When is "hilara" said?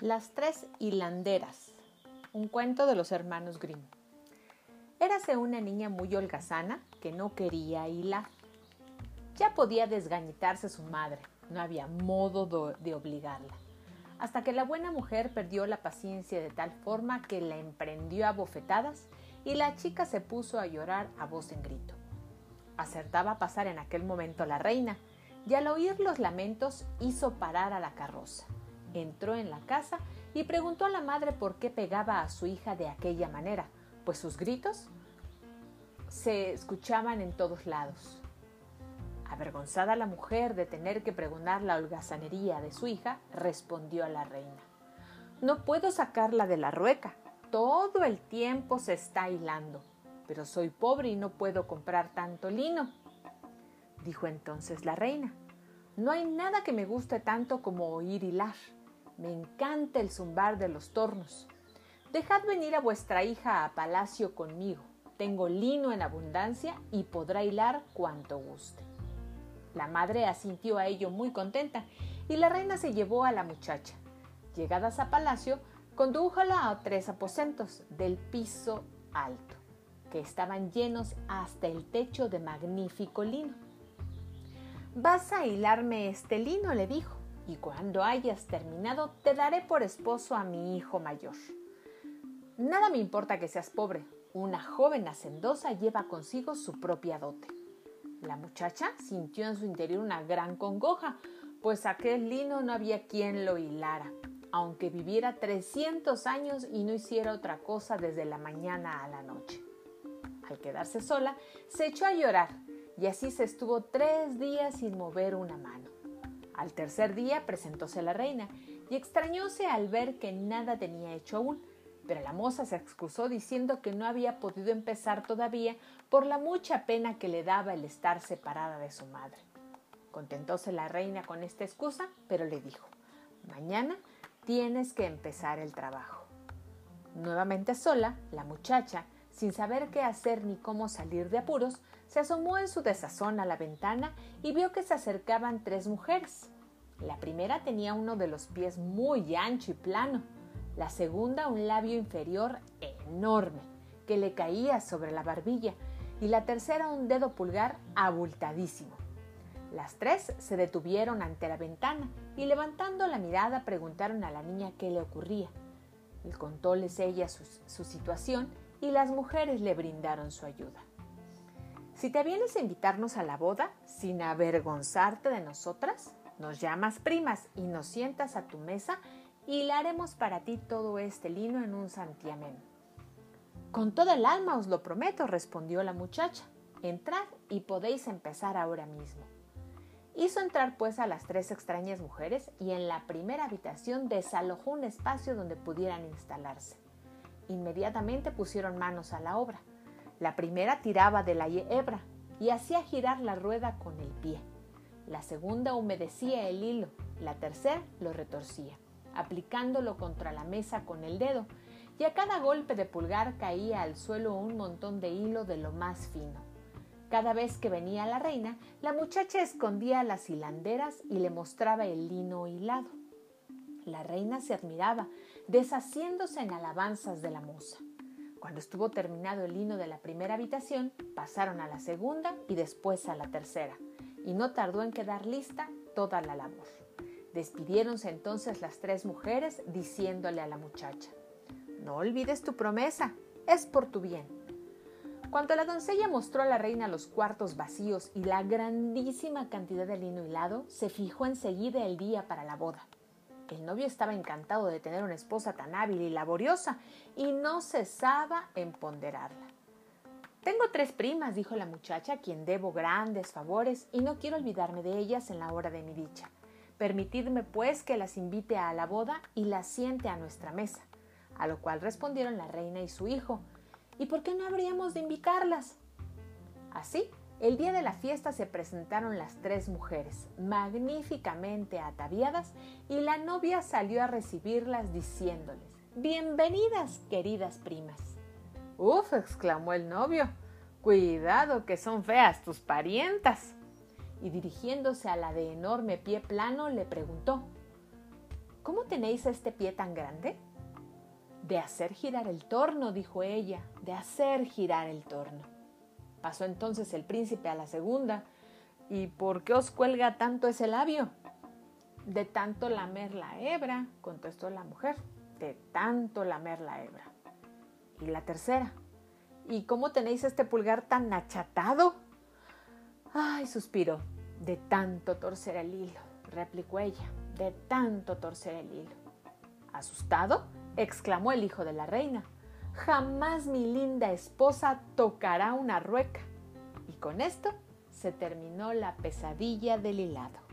103.56-104.12